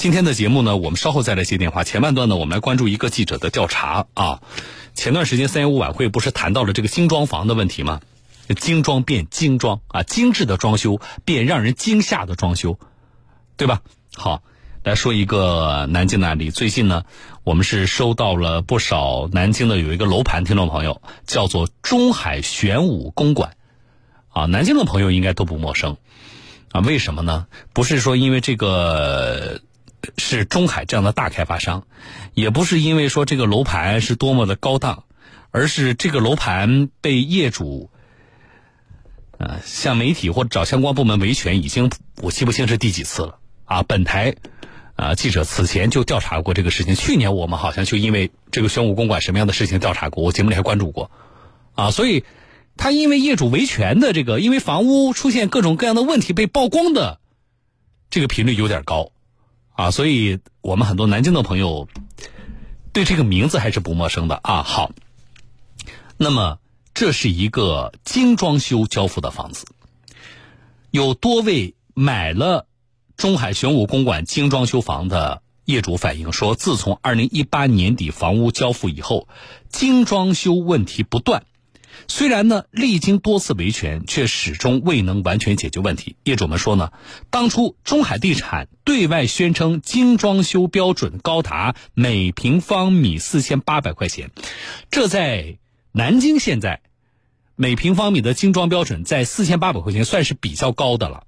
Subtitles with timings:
[0.00, 1.84] 今天的节目呢，我们稍后再来接电话。
[1.84, 4.40] 前半段呢，我们来关注一个记者的调查啊。
[4.94, 8.00] 前段时间三幺五晚会不是谈到了这个精装房的问题吗？
[8.58, 12.78] 精装变精装啊，精致的装修变让人惊吓的装修，
[13.58, 13.82] 对吧？
[14.16, 14.42] 好，
[14.84, 16.50] 来说一个南京的案例。
[16.50, 17.04] 最近呢，
[17.44, 23.54] 我们是收到了不少南京的有一个楼盘，听众朋友叫做中海玄武公馆，
[24.30, 25.98] 啊，南京的朋友应该都不陌生，
[26.72, 27.48] 啊，为什么呢？
[27.74, 29.60] 不是说因为这个
[30.18, 31.86] 是中海这样的大开发商，
[32.34, 35.04] 也不是因为说这个楼盘是多么的高档，
[35.50, 37.90] 而是这个楼盘被业主。
[39.42, 43.82] 呃，向媒体或者找相关部门维权，已经我记不清是第几次了啊。
[43.82, 44.34] 本台
[44.96, 51.10] 啊记者此前就调查过这个事情，去年我们好像就因为这个玄武公馆什么样的事情调查过，我节目里还关注过
[51.74, 51.90] 啊。
[51.90, 52.22] 所以，
[52.76, 57.18] 他因为业主维权的这个，因为房屋出现各种各样的问题被曝光的
[58.10, 59.10] 这个频率有点高
[59.80, 61.88] 啊，所以我们很多南京的朋友
[62.92, 64.62] 对这个名字还是不陌生的啊。
[64.62, 64.92] 好，
[66.16, 66.58] 那么。
[66.92, 69.64] 这是一个精装修交付的房子，
[70.90, 72.66] 有多位买了
[73.16, 79.28] 中海玄武公馆精装修房的业主反映说，自从二零一八年底房屋交付以后，
[79.70, 81.44] 精装修问题不断。
[82.08, 86.16] 虽然呢，历经多次维权，却始终未能完全解决问题。
[86.24, 86.92] 业主们说呢，
[87.30, 94.30] 当初中海地产对外宣称精装修标准高达每平方米四千八百块钱，
[94.90, 95.58] 这在。
[95.92, 96.82] 南京现在
[97.56, 101.24] 每平方米的精装标准在四千八百块钱，算是比较高的了。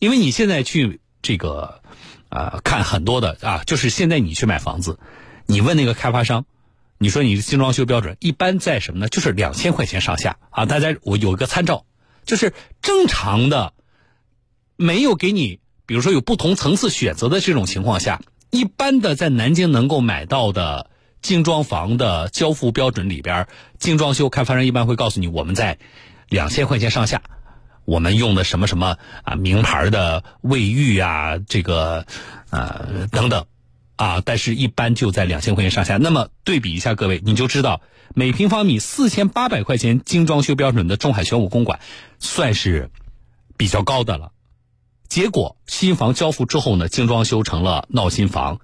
[0.00, 1.80] 因为你现在去这个
[2.28, 4.98] 啊看很多的啊，就是现在你去买房子，
[5.46, 6.44] 你问那个开发商，
[6.98, 9.08] 你说你的精装修标准一般在什么呢？
[9.08, 10.66] 就是两千块钱上下啊。
[10.66, 11.84] 大家我有一个参照，
[12.24, 13.72] 就是正常的
[14.76, 18.20] 没有给你，比如说有不同层次选择的这种情况下，
[18.50, 20.90] 一般的在南京能够买到的。
[21.24, 23.48] 精装房的交付标准里边，
[23.78, 25.78] 精装修开发商一般会告诉你，我们在
[26.28, 27.22] 两千块钱上下，
[27.86, 32.04] 我们用的什么什么啊名牌的卫浴啊，这个
[32.50, 33.46] 呃等等
[33.96, 35.96] 啊，但是一般就在两千块钱上下。
[35.96, 37.80] 那么对比一下，各位你就知道，
[38.14, 41.80] 每平方米四千八百块钱精装修标准的中海玄武公馆，
[42.18, 42.90] 算是
[43.56, 44.32] 比较高的了。
[45.08, 48.60] 结果新房交付之后呢，精装修成了闹新房。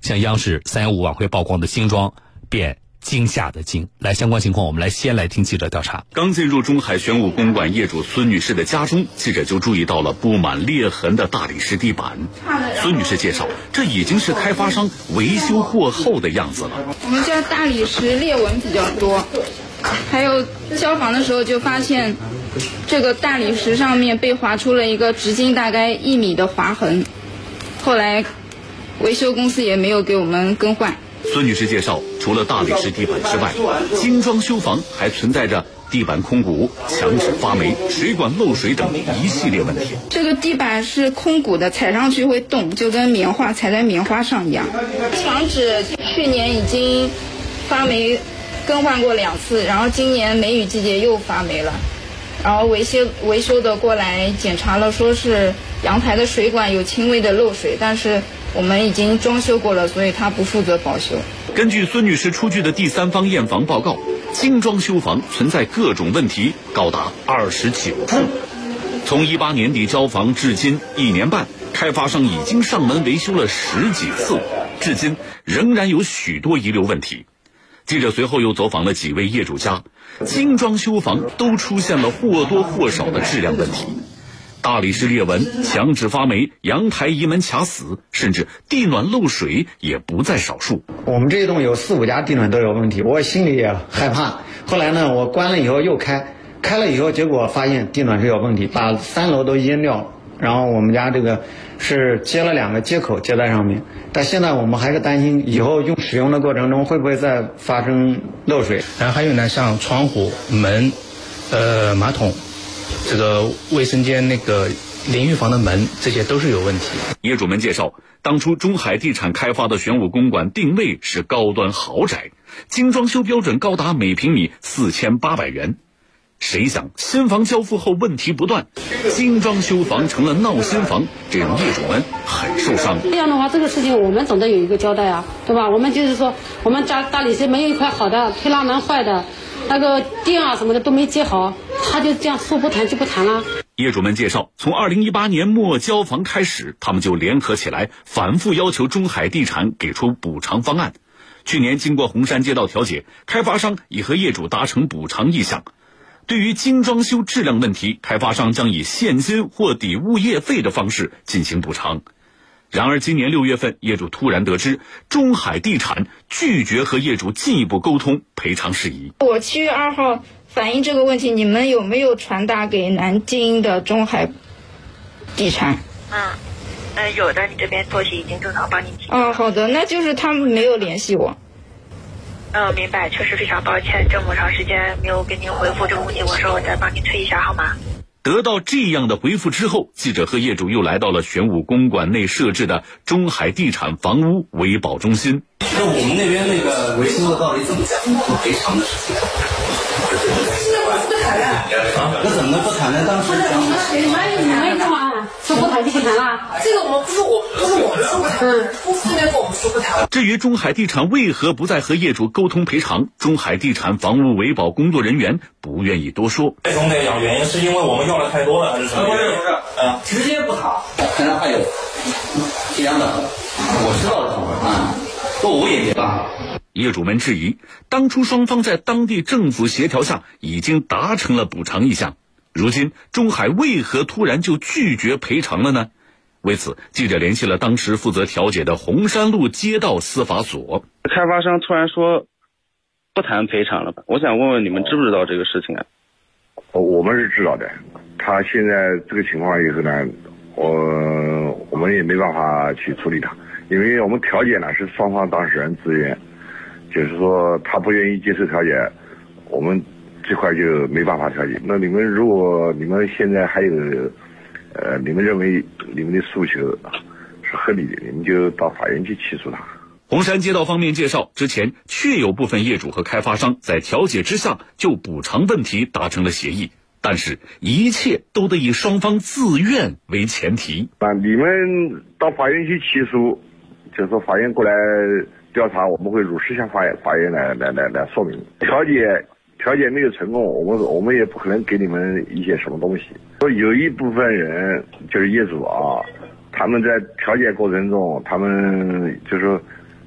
[0.00, 2.14] 像央视三幺五晚会曝光的精装
[2.48, 6.04] 变惊吓的惊，来相关情况，我们来先来听记者调查。
[6.12, 12.18] 刚进入中海玄武公馆业主孙女士的家中，记者就注意到了布满裂痕的大理石地板。
[12.80, 16.70] 孙女士介绍，这已经是开发商维修过后的样子了。
[17.04, 19.26] 我们家大理石裂纹比较多，
[20.10, 20.44] 还有
[20.76, 22.16] 交房的时候就发现，
[22.86, 27.04] 这个大理石上面被划出了一个直径大概一米的划痕。
[27.82, 28.24] 后来。
[29.02, 30.94] 维修公司也没有给我们更换。
[31.24, 33.52] 孙女士介绍，除了大理石地板之外，
[33.94, 38.88] 精装修房还存在着地板空鼓、墙纸发霉、水管漏水等
[39.22, 39.94] 一系列问题。
[40.08, 44.66] 这个地板是空鼓的，踩上去会动，就跟棉花踩在棉花上一样。
[45.22, 47.10] 墙纸去年已经
[47.68, 48.18] 发霉，
[48.66, 51.72] 更换过两次，然后今年梅雨季节又发霉了。
[52.42, 55.52] 然后维修维修的过来检查了，说是
[55.82, 58.22] 阳台的水管有轻微的漏水，但是。
[58.52, 61.14] 我们已经装修过了，所以他不负责保修。
[61.54, 63.96] 根据孙女士出具的第三方验房报告，
[64.32, 68.16] 精装修房存在各种问题，高达二十九处。
[69.06, 74.40] 从一八年底交房至今一年半，开发商已经上门维修了十几次，
[74.80, 77.26] 至今仍然有许多遗留问题。
[77.86, 79.84] 记者随后又走访了几位业主家，
[80.24, 83.86] 精装修房都出现了或多或少的质量问题。
[84.62, 90.82] 大理石裂纹、墙纸发霉、阳台移门卡死，甚至地暖漏水也不在少数。
[91.06, 94.40] 我们这一栋有四五家地暖都有问题，我心里也害怕。
[94.66, 100.06] 后来呢，我关了以后又开，开了以后结果发现地暖是有问题，把三楼都淹掉了。
[100.40, 101.42] 然后我们家这个
[101.78, 108.82] 是接了两个接口接在上面，但现在我们还是担心以后用使用的过程中会不会再发生漏水。
[108.98, 110.92] 然后还有呢，像窗户、门、
[111.50, 112.32] 呃马桶。
[113.08, 114.68] 这个卫生间那个
[115.08, 116.98] 淋浴房的门，这些都是有问题。
[117.20, 122.30] 业主们介绍，当初中海地产开发的玄武公馆定位是高端豪宅，
[122.68, 125.76] 精装修标准高达每平米四千八百元。
[126.40, 128.66] 谁想新房交付后问题不断，
[129.14, 132.98] 精装修房成了闹新房，这让业主们很受伤。
[133.02, 135.68] 这样的话，这个事情我们总得有一个交代啊，对吧？
[135.68, 136.34] 我们就是说，
[136.64, 139.24] 我们家大理石没有一块好的，推拉门坏的。
[139.68, 141.52] 那个电啊什么的都没接好，
[141.92, 143.44] 他就这样说不谈就不谈了。
[143.76, 150.94] 业主们介绍，从二零一八年末交房开始，他们就联合起来，反复要求中海地产给出补偿方案。
[151.44, 155.62] 去年经过红山街道调解，开发商已和业主达成补偿意向。
[156.30, 162.02] 对于精装修质量问题，开发商将以现金或抵物业费的方式进行补偿。
[162.70, 164.78] 然而，今年六月份，业主突然得知
[165.08, 169.12] 中海地产拒绝和业主进一步沟通赔偿事宜。
[169.18, 174.30] 我七月二号反映这个问题，你们有没有传达给南京的中海
[175.34, 175.78] 地产？
[176.12, 176.30] 嗯，
[176.94, 179.10] 嗯，有的，你这边作息已经正常帮你提。
[179.10, 181.36] 哦，好的，那就是他们没有联系我。
[182.52, 187.76] 嗯，明白，确实非常抱歉，这么长时间没有给您回复这个问题，我说我再帮您催一下好吗？
[188.22, 195.42] 得到这样的回复之后，记者和业主又来到了玄武公馆内设置的中海地产房屋维保中心。
[195.60, 197.98] 那我们那边那个维修的到底怎么讲？
[198.42, 199.16] 赔偿的事情？
[202.22, 203.04] 那怎么能不谈呢？
[203.06, 203.60] 当时讲。
[203.92, 205.10] 你们你们干嘛？
[205.44, 206.40] 说不谈就不谈了？
[206.62, 208.38] 这个我们不是我不是我们说不谈，
[208.84, 210.06] 公司那边跟我们说不谈。
[210.10, 216.54] 至于中海地产为何不再和业主沟通赔偿，中海地产房屋维保工作人员不愿意多说。
[216.64, 219.04] 总得讲原因，是因为我们要的太多了，还是什么？
[219.06, 220.70] 不是不是，嗯，直接不谈，
[221.16, 221.58] 可能还有
[222.76, 224.34] 这样的，我知道的
[224.68, 224.94] 啊，
[225.40, 226.26] 不我也没办法。
[226.72, 227.58] 业主们质疑，
[227.88, 232.16] 当初双方在当地政府协调下已经达成了补偿意向，
[232.54, 235.90] 如今中海为何突然就拒绝赔偿了呢？
[236.42, 240.84] 为此，记者联系了当时负责调解的红山路街道司法所。
[241.02, 242.26] 开发商突然说
[243.12, 245.84] 不谈赔偿了吧，我想问问你们知不知道这个事情啊？
[246.72, 247.68] 我们是知道的，
[248.16, 250.06] 他现在这个情况以后呢，
[250.54, 253.36] 我我们也没办法去处理他，
[253.68, 256.16] 因为我们调解呢是双方当事人自愿。
[256.92, 258.70] 就是说他不愿意接受调解，
[259.48, 259.80] 我们
[260.24, 261.60] 这块就没办法调解。
[261.64, 263.72] 那你们如果你们现在还有，
[264.74, 265.64] 呃，你们认为
[265.94, 266.76] 你们的诉求
[267.42, 269.58] 是合理的，你们就到法院去起诉他。
[270.08, 280.88] 红山街道方面介绍，之前确有部分业主和开发商在调解之下就补偿问题达成了协议，但是一切都得以双方自愿为前提。
[280.98, 283.40] 啊，你们到法院去起诉，
[283.96, 284.72] 就是说法院过来。
[285.52, 289.24] 调查我们会如实向法院法院来来来来说明调解
[289.58, 293.04] 调解没有成功，我们我们也不可能给你们一些什么东西。
[293.40, 296.00] 说有一部分人就是业主啊，
[296.50, 296.88] 他们在
[297.18, 299.60] 调解过程中，他们就是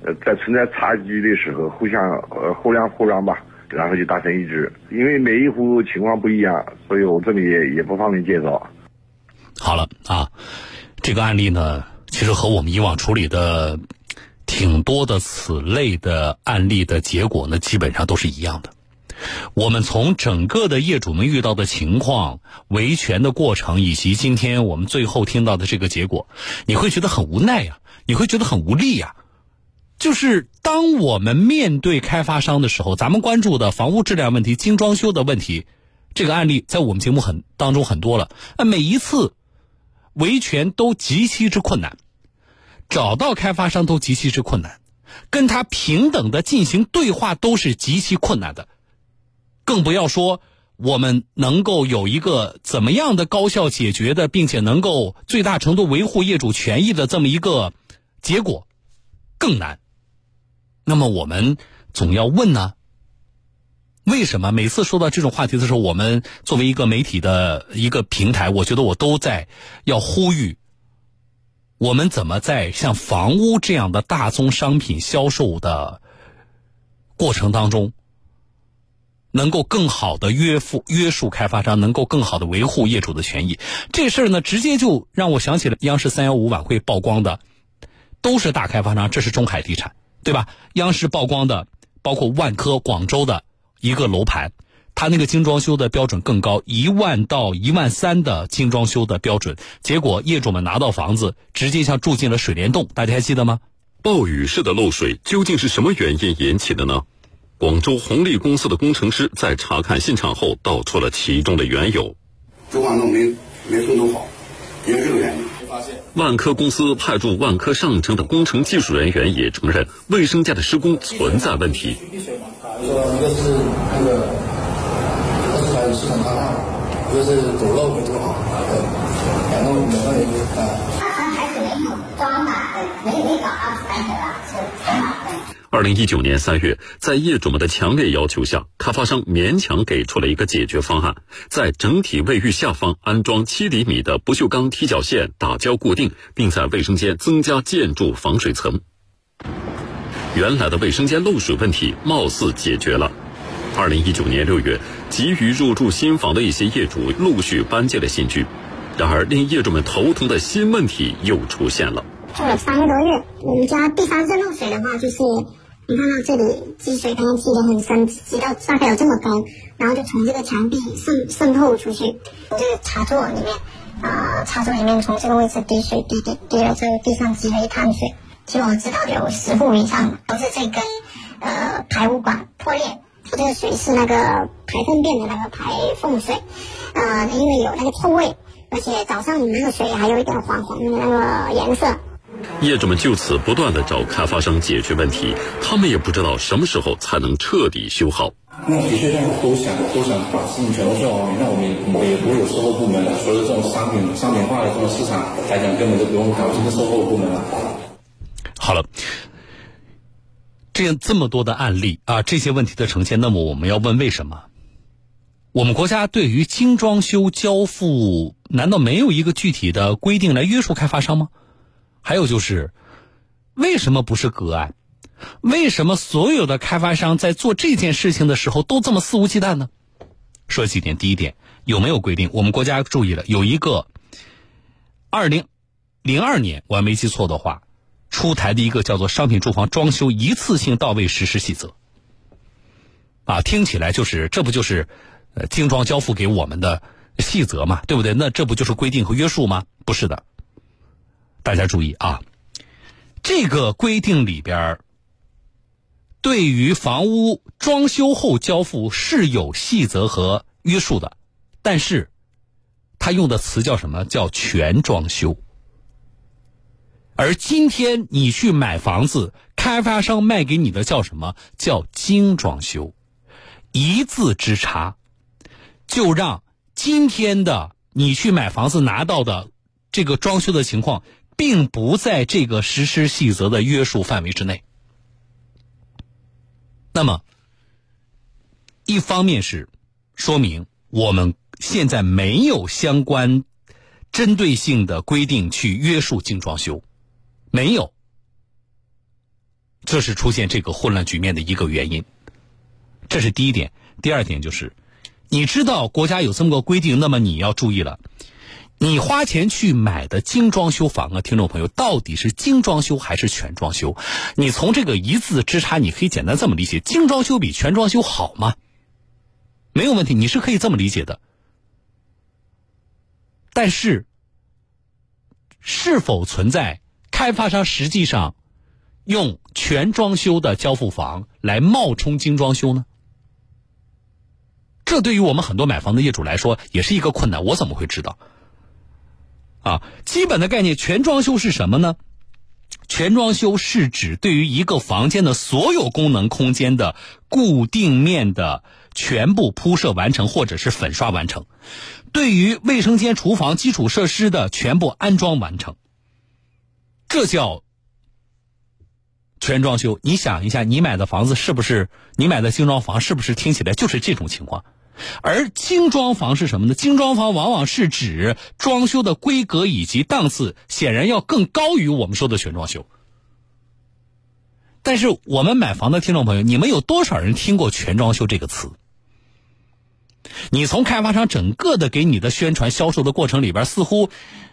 [0.03, 2.01] 呃在存在差距的时候，互相
[2.31, 4.71] 呃互谅互让吧，然后就达成一致。
[4.89, 8.59] 因为每一户情况不一样，所以我这里也也不方便介绍。
[9.59, 10.27] 好了啊，
[11.03, 13.77] 这个案例呢，其实和我们以往处理的。
[14.53, 18.69] 挺多的此类的案例的结果呢，基本上都是一样的。
[19.55, 26.27] 我们从整个的业主们遇到的情况、维权的过程，以及今天我们最后听到的这个结果，
[26.67, 29.15] 你会觉得很无奈呀，你会觉得很无力呀。
[29.97, 35.65] 就是当我们面对开发商的时候，咱们关注的房屋质量问题、精装修的问题，
[36.13, 38.29] 这个案例在我们节目很当中很多了。
[38.59, 39.33] 那每一次
[40.13, 41.97] 维权都极其之困难。
[42.93, 44.79] 找到开发商都极其之困难，
[45.31, 48.67] 跟他平等的进行对话都是极其困难的，
[49.65, 50.41] 更不要说
[50.77, 57.73] 我们能够有一个怎么样的高效解决的，并且能够最大程度维护业主权益的这么一个
[58.21, 58.67] 结果，
[59.39, 59.79] 更难。
[60.85, 61.57] 那么我们
[61.95, 62.73] 总要问呢？
[64.03, 69.47] 为什么每次说到这种话题的时候，我们作为一个媒体的一个平台，我觉得我都在
[69.83, 70.59] 要呼吁。
[71.83, 75.99] 我们怎么在像房屋这样的大宗商品销售的
[77.17, 77.91] 过程当中，
[79.31, 83.59] 能够更好的约束约束开发商，能够更好的维护业主的权益？
[83.91, 87.41] 这事儿呢，直接就让我想起了央视三幺五晚会曝光的，
[88.21, 90.47] 都是大开发商，这是中海地产，对吧？
[90.75, 91.67] 央视曝光的
[92.01, 93.43] 包括万科广州的
[93.81, 94.53] 一个楼盘。
[94.95, 103.59] 他那个精装修的标准更高，一万到一万三的精装修的标准，结果业主们拿到房子，直接像住进了水帘洞，大家还记得吗？
[104.01, 107.01] 暴雨式的漏水究竟是什么原因引起的呢？
[107.57, 112.15] 广州红利公司的工程师在查看现场后，道出了其中的缘由。
[112.69, 113.33] 主管洞没
[113.69, 114.27] 没封堵好，
[114.85, 115.43] 因为这个原因。
[116.13, 121.95] 万科公司派驻万科上城的工程技术人员也承认，卫生间的施工存在问题。
[122.81, 123.57] 说一个是
[123.95, 124.52] 那个。
[125.93, 128.35] 系统开放，就是堵漏没堵好，
[128.69, 128.81] 对，
[129.51, 130.59] 两个两个原因啊。
[130.99, 132.51] 他还是没有装满，
[133.05, 134.51] 没没搞到三层啊，是
[134.83, 135.31] 才满的。
[135.69, 141.15] 二零一九年三月，在业主们的强烈要求下，开发商勉强给出了一个解决方案，
[141.49, 148.81] 在整体卫浴下方安装七厘米的不锈钢踢脚线，打胶固定，并在卫生间增加建筑防水层。
[150.35, 153.11] 原来的卫生间漏水问题貌似解决了。
[153.75, 158.45] 二零一九年六月，急于入住新房的一些业主陆续搬进了新居，
[158.97, 162.05] 然而令业主们头疼的新问题又出现了。
[162.35, 165.17] 住了三个多月，我们家第三次漏水的话，就是
[165.87, 169.43] 你看到这里积水刚刚积得很深，积到大概有这么高，
[169.77, 172.19] 然后就从这个墙壁渗渗透出去，
[172.51, 173.47] 这个插座里面，
[174.01, 178.13] 啊，插座里面从这个位置滴水滴滴滴了，这个地上积了一滩水，
[178.45, 180.83] 其实我知道有十户以上都是这根
[181.39, 182.99] 呃排污管破裂。
[183.31, 186.35] 这个水是那个排粪便的那个排粪水，
[186.93, 188.35] 呃，因为有那个臭味，
[188.69, 191.87] 而且早上你那个水还有一点黄黄的那个颜色。
[192.61, 198.31] 业主们就此不断的找开发商解决问题，他们也不知道什么时候才能彻底修好。
[198.67, 201.29] 那的确，大家都想都想把事情全都做好。
[201.39, 207.41] 那我们我们也不会有售后部门的，所以这种商品商品化的这种市场来讲，根本就不用搞这个售后部门了。
[208.59, 208.83] 好了。
[210.73, 214.45] 这样这么多的案例啊，这些问题的呈现，那么我们要问为什么？
[215.51, 221.29] 我们国家对于精装修交付，难道没有一个具体的规定来约束开发商吗？
[222.01, 222.73] 还有就是，
[223.53, 224.73] 为什么不是个案？
[225.41, 229.69] 为什么所有的开发商在做这件事情的时候都这么肆无忌惮呢？
[230.47, 232.29] 说几点，第一点，有没有规定？
[232.33, 233.87] 我们国家注意了，有一个
[235.09, 235.45] 二零
[236.01, 237.62] 零二年，我还没记错的话。
[238.13, 241.67] 出台的一个叫做《商品住房装修一次性到位实施细则》，
[243.25, 244.87] 啊，听起来就是这不就是
[245.33, 246.83] 呃精装交付给我们的
[247.17, 248.13] 细则嘛，对不对？
[248.13, 249.65] 那这不就是规定和约束吗？
[249.83, 250.23] 不是的，
[251.41, 252.21] 大家注意啊，
[253.23, 254.79] 这个规定里边
[256.21, 261.17] 对于房屋装修后交付是有细则和约束的，
[261.63, 262.11] 但是
[262.99, 264.05] 他用的词叫什么？
[264.05, 265.35] 叫全装修。
[267.15, 271.35] 而今天你去买房子，开发商卖给你的叫什么？
[271.57, 272.93] 叫精装修，
[273.71, 274.95] 一字之差，
[275.85, 276.43] 就让
[276.73, 279.49] 今天的你去买房子拿到的
[279.91, 281.03] 这个装修的情况，
[281.37, 284.63] 并不在这个实施细则的约束范围之内。
[286.93, 287.21] 那么，
[288.85, 289.69] 一方面是
[290.15, 293.43] 说明我们现在没有相关
[294.11, 296.83] 针对性的规定去约束精装修。
[297.55, 297.93] 没有，
[299.85, 302.03] 这是出现这个混乱局面的一个原因。
[303.09, 303.71] 这是第一点。
[304.01, 304.73] 第二点就是，
[305.29, 307.99] 你知道国家有这么个规定，那么你要注意了。
[308.79, 313.95] 你花钱去买的精装修房啊，听众朋友，到底是精装修还是全装修？
[314.35, 318.55] 你从这个一字之差，你可以简单这么理解：精装修比全装修好吗？
[319.73, 321.21] 没有问题，你是可以这么理解的。
[323.53, 324.07] 但是，
[325.59, 326.79] 是否存在？
[327.23, 328.35] 开发商实际上
[329.05, 332.83] 用全装修的交付房来冒充精装修呢？
[334.83, 337.45] 这对于我们很多买房的业主来说也是一个困难。
[337.45, 338.17] 我怎么会知道？
[339.61, 341.95] 啊，基本的概念，全装修是什么呢？
[342.89, 346.97] 全装修是指对于一个房间的所有功能空间的
[347.29, 351.45] 固定面的全部铺设完成或者是粉刷完成，
[352.11, 355.77] 对于卫生间、厨房基础设施的全部安装完成。
[357.13, 357.61] 这叫
[359.39, 359.99] 全装修。
[360.01, 363.01] 你想一下，你买的房子是不是你买的精装房？
[363.01, 364.65] 是不是听起来就是这种情况？
[365.21, 366.73] 而精装房是什么呢？
[366.73, 372.87] 精装房往往是指装修的规格以及档次，显然要更高于我们说的全装修。
[374.81, 378.71] 但是我们买房的听众朋友，你们有多少人听过全装修这个词？
[380.51, 384.09] 你从开发商整个的给你的宣传销售的过程里边，似乎，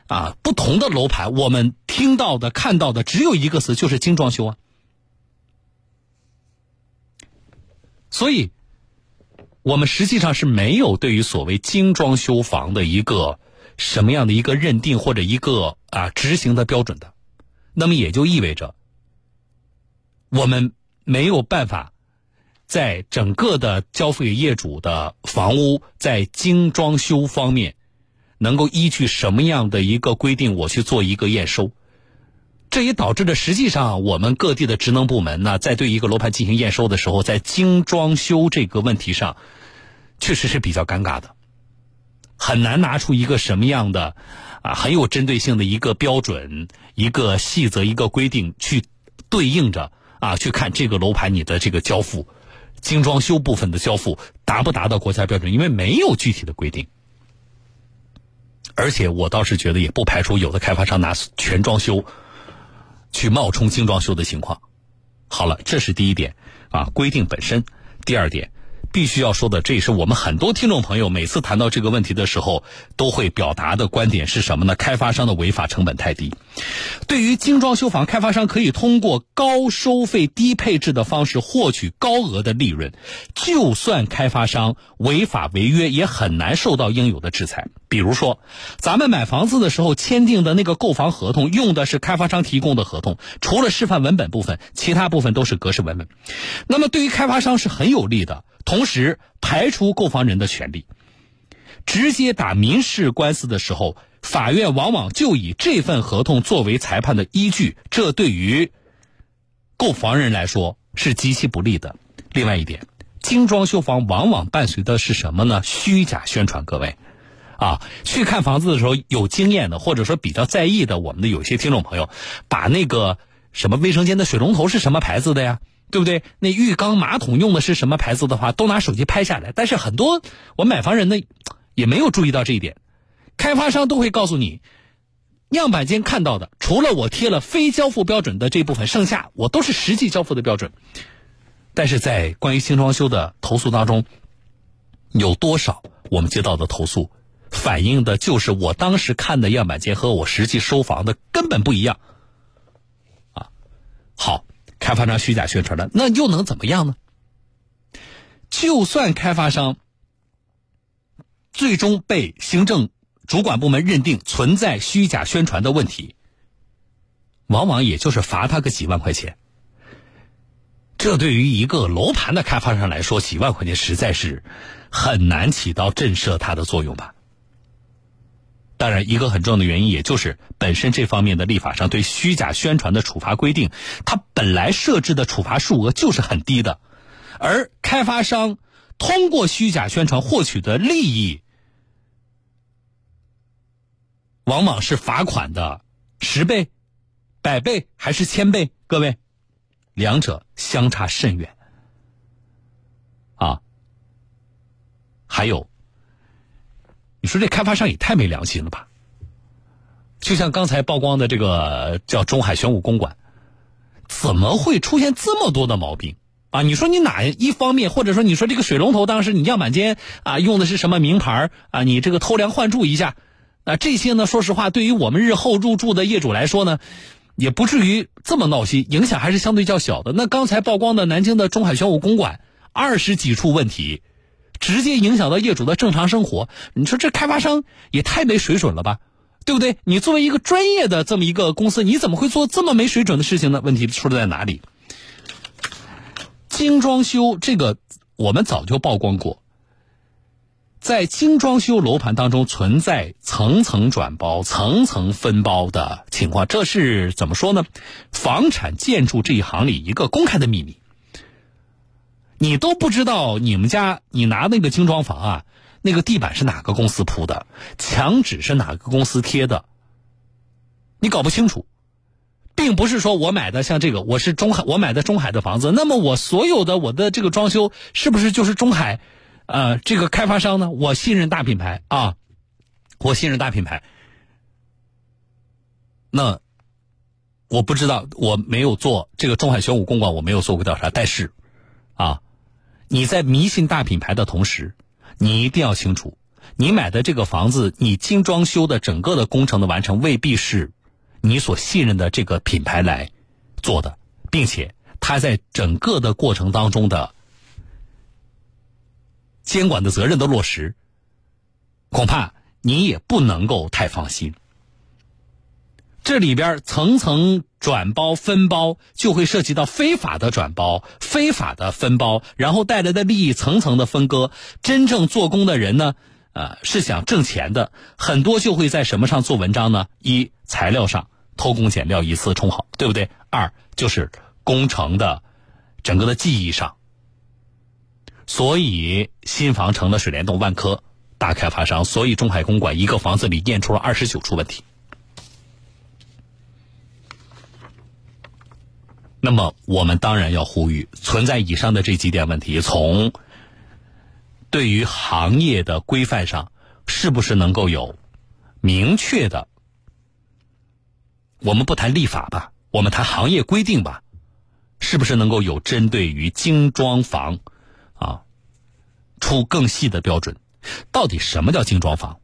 [0.09, 4.57] 啊，不同的楼盘，我们听到的、看到的只有一个词，就是精装修啊。
[8.11, 8.51] 所以，
[9.63, 13.39] 我们实际上是没有对于所谓精装修房的一个
[13.77, 17.15] 什么样的一个认定或者一个啊执行的标准的。
[17.73, 18.75] 那么也就意味着，
[20.29, 20.73] 我们
[21.05, 21.90] 没有办法。
[22.71, 27.75] 在整个的交付给业主的房屋，在精装修方面，
[28.39, 31.73] 能够依据什么样的一个规定，我去做一个验收？
[32.71, 39.37] 这也导致了实际上我们各地的职能部门呢，在对一个楼盘进行验收的时候，在精装修这个问题上，
[40.21, 41.35] 确实是比较尴尬的，
[42.37, 44.15] 很难拿出一个什么样的
[44.63, 48.85] 啊很有针对性的一个标准、一个细则、一个规定去
[49.29, 49.91] 对应着。
[50.21, 52.29] 啊，去看这个楼盘你的这个交付，
[52.81, 55.53] 精装修部分的交付达不达到国家标准？
[55.53, 56.89] 因为没有具体的规定。
[58.75, 62.05] 而且我倒是觉得，也不排除有的开发商拿全装修
[63.13, 64.63] 去冒充精装修的情况。
[65.29, 66.35] 好了，这是第一点
[66.71, 67.65] 啊，规定本身。
[68.05, 68.51] 第二点。
[68.93, 72.65] 必须要说的，这也是我们很多听众朋友每次谈到这个问题的时候
[72.97, 74.75] 都会表达的观点是什么呢？
[74.75, 76.33] 开发商的违法成本太低。
[77.07, 82.93] 对于精装修房，开发商可以通过高收费、低配置的方式获取高额的利润，
[83.35, 87.69] 就算开发商违法违约，也很难受到应有的制裁。
[87.89, 88.41] 比如说，
[88.79, 96.09] 咱们买房子的时候签订的那个购房合同，用的是开发商提供的合同，除了示范文本部分，其他部分都是格式文本。
[96.67, 98.45] 那么对于开发商是很有利的。
[98.71, 100.87] 同时排除购房人的权利，
[101.87, 108.71] 直接打民事官司的时候，法院往往就以这份合同作为裁判的依据，这对于
[109.77, 111.97] 购房人来说是极其不利的。
[112.31, 112.87] 另外一点，
[113.21, 115.63] 精装修房往往伴随的是什么呢？
[115.65, 116.65] 虚假宣传。
[116.65, 116.97] 各位，
[117.57, 122.09] 啊，去看房子的时候有经验的，或者说比较在意的，我们的有些听众朋友，
[122.47, 123.19] 把那个
[123.51, 125.59] 什么卫生间的水龙头是什么牌子的呀？
[125.91, 126.23] 对不对？
[126.39, 129.53] 那浴缸马桶用的是什么牌子的话，都拿手机拍下来。
[129.55, 130.23] 但是很多
[130.57, 131.17] 我买房人呢，
[131.75, 132.77] 也没有注意到这一点。
[133.37, 134.61] 开发商都会告诉你，
[135.51, 140.73] 样板间看到的，除了我贴了非交付标准的这部分，剩下我都是实际交付的标准。
[141.75, 144.05] 但是在关于新装修的投诉当中，
[145.11, 147.11] 有多少我们接到的投诉，
[147.51, 151.99] 反映的就是我当时看的样板间和我实际收房的根本不一样。
[153.33, 153.49] 啊，
[154.15, 154.45] 好。
[154.81, 156.97] 开发商虚假宣传了，那又能怎么样呢？
[158.51, 159.77] 就算开发商
[161.53, 162.91] 最终被行政
[163.29, 166.17] 主管部门认定存在虚假宣传的问题，
[167.47, 169.37] 往往也就是罚他个几万块钱。
[170.99, 174.43] 这对于一个楼盘的开发商来说，几万块钱实在是
[174.91, 177.15] 很难起到震慑他的作用吧。
[178.81, 183.71] 当然，一个很重要的原因，也就是本身这方面的立法上对虚假宣传的处罚规定，
[184.07, 186.81] 它本来设置的处罚数额就是很低的，
[187.39, 188.57] 而开发商
[188.97, 191.43] 通过虚假宣传获取的利益，
[194.45, 195.83] 往往是罚款的
[196.23, 196.71] 十倍、
[197.43, 198.71] 百倍还是千倍？
[198.87, 199.19] 各位，
[199.93, 201.55] 两者相差甚远
[203.35, 203.61] 啊！
[205.27, 205.69] 还有。
[207.21, 208.89] 你说这开发商也太没良心了吧？
[210.21, 213.17] 就像刚才曝光的这个叫中海玄武公馆，
[214.07, 216.17] 怎么会出现这么多的毛病
[216.51, 216.61] 啊？
[216.61, 221.85] 你说你哪一方面，或者说你说这个水龙头当时你样板间啊用的是什么名牌啊？
[221.85, 223.17] 你这个偷梁换柱一下，
[223.65, 226.79] 啊这些呢，说实话，对于我们日后入住的业主来说呢，
[227.35, 230.13] 也不至于这么闹心，影响还是相对较小的。
[230.13, 232.41] 那刚才曝光的南京的中海玄武公馆，
[232.75, 234.03] 二十几处问题。
[234.61, 238.99] 直接影响到业主的正常生活，你说这开发商也太没水准了吧，
[239.47, 239.79] 对不对？
[239.85, 243.61] 你作为一个专业的这么一个公司，你怎么会做这么没水准的事情呢？
[243.65, 244.61] 问题出在哪里？
[246.49, 247.79] 精装修这个
[248.17, 249.43] 我们早就曝光过，
[250.79, 257.65] 在精装修楼盘当中存在层层转包、层层分包的情况，这是怎么说呢？
[258.13, 260.80] 房产建筑这一行里一个公开的秘密。
[262.43, 265.45] 你都不知道你们家你拿那个精装房啊，
[265.83, 269.67] 那个地板是哪个公司铺的，墙纸是哪个公司贴的，
[271.01, 271.67] 你搞不清楚，
[272.55, 279.01] 并不是说我买的像这个，我是中海，我买的中海的房子，那么我所有的我的这个装修是不是就是中海，
[279.45, 280.71] 呃，这个开发商呢？
[280.71, 282.15] 我信任大品牌啊，
[283.01, 283.83] 我信任大品牌，
[286.11, 286.41] 那
[287.49, 291.35] 我不知道，我没有做这个中海玄武公馆，我没有做过调查，但是
[291.93, 292.23] 啊。
[292.93, 294.75] 你在迷信大品牌的同时，
[295.17, 296.19] 你一定要清楚，
[296.57, 300.73] 你买的这个房子，你精装修的整个的工程的完成，未必是
[301.21, 303.13] 你所信任的这个品牌来
[303.63, 303.97] 做的，
[304.33, 307.15] 并且他在整个的过程当中的
[309.45, 310.75] 监管的责任的落实，
[311.91, 314.35] 恐怕你也不能够太放心。
[316.03, 324.31] 这里边层层转包分包，就会涉及到非法的转包、非法的分包，然后带来的利益层层的分割。
[324.63, 325.95] 真正做工的人呢，
[326.33, 329.87] 呃，是想挣钱的，很多就会在什么上做文章呢？
[330.01, 333.11] 一材料上偷工减料，以次充好，对不对？
[333.29, 334.11] 二就是
[334.43, 335.23] 工程的
[335.83, 336.77] 整个的技艺上。
[338.27, 340.83] 所以新房成了水帘洞，万科
[341.19, 344.65] 大开发商，所以中海公馆一个房子里验出了二十九处问题。
[349.21, 353.13] 那么我们当然要呼吁，存在以上的这几点问题，从
[354.51, 356.51] 对于行业的规范上，
[356.87, 357.97] 是不是能够有
[358.61, 359.47] 明确的？
[361.41, 364.03] 我们不谈立法吧，我们谈行业规定吧，
[364.81, 367.39] 是不是能够有针对于精装房
[367.95, 368.23] 啊
[369.21, 370.37] 出更细的标准？
[370.93, 372.21] 到底什么叫精装房？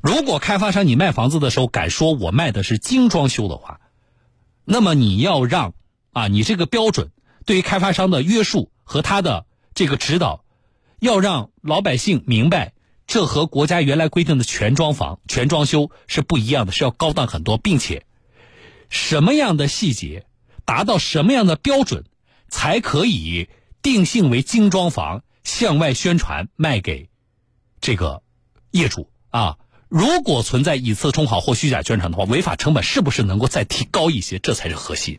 [0.00, 3.80] 如果开发商你卖房子的时候敢说我卖的是精装修的话，
[4.64, 5.74] 那么你要让
[6.12, 7.10] 啊你这个标准
[7.44, 10.44] 对于开发商的约束和他的这个指导。
[10.98, 12.74] 要让老百姓明白，
[13.06, 18.04] 这和国家原来规定的全装房、全装修是不一样的，是要高档很多，并且
[18.90, 20.26] 什么样的细节
[20.66, 22.04] 达到什么样的标准，
[22.50, 23.48] 才可以
[23.80, 27.08] 定性为精装房，向外宣传卖给
[27.80, 28.22] 这个
[28.70, 29.56] 业主啊？
[29.88, 34.38] 如果存在以次充好或虚假宣传的话，违法成本是不是能够再提高一些？
[34.38, 35.18] 这才是核心。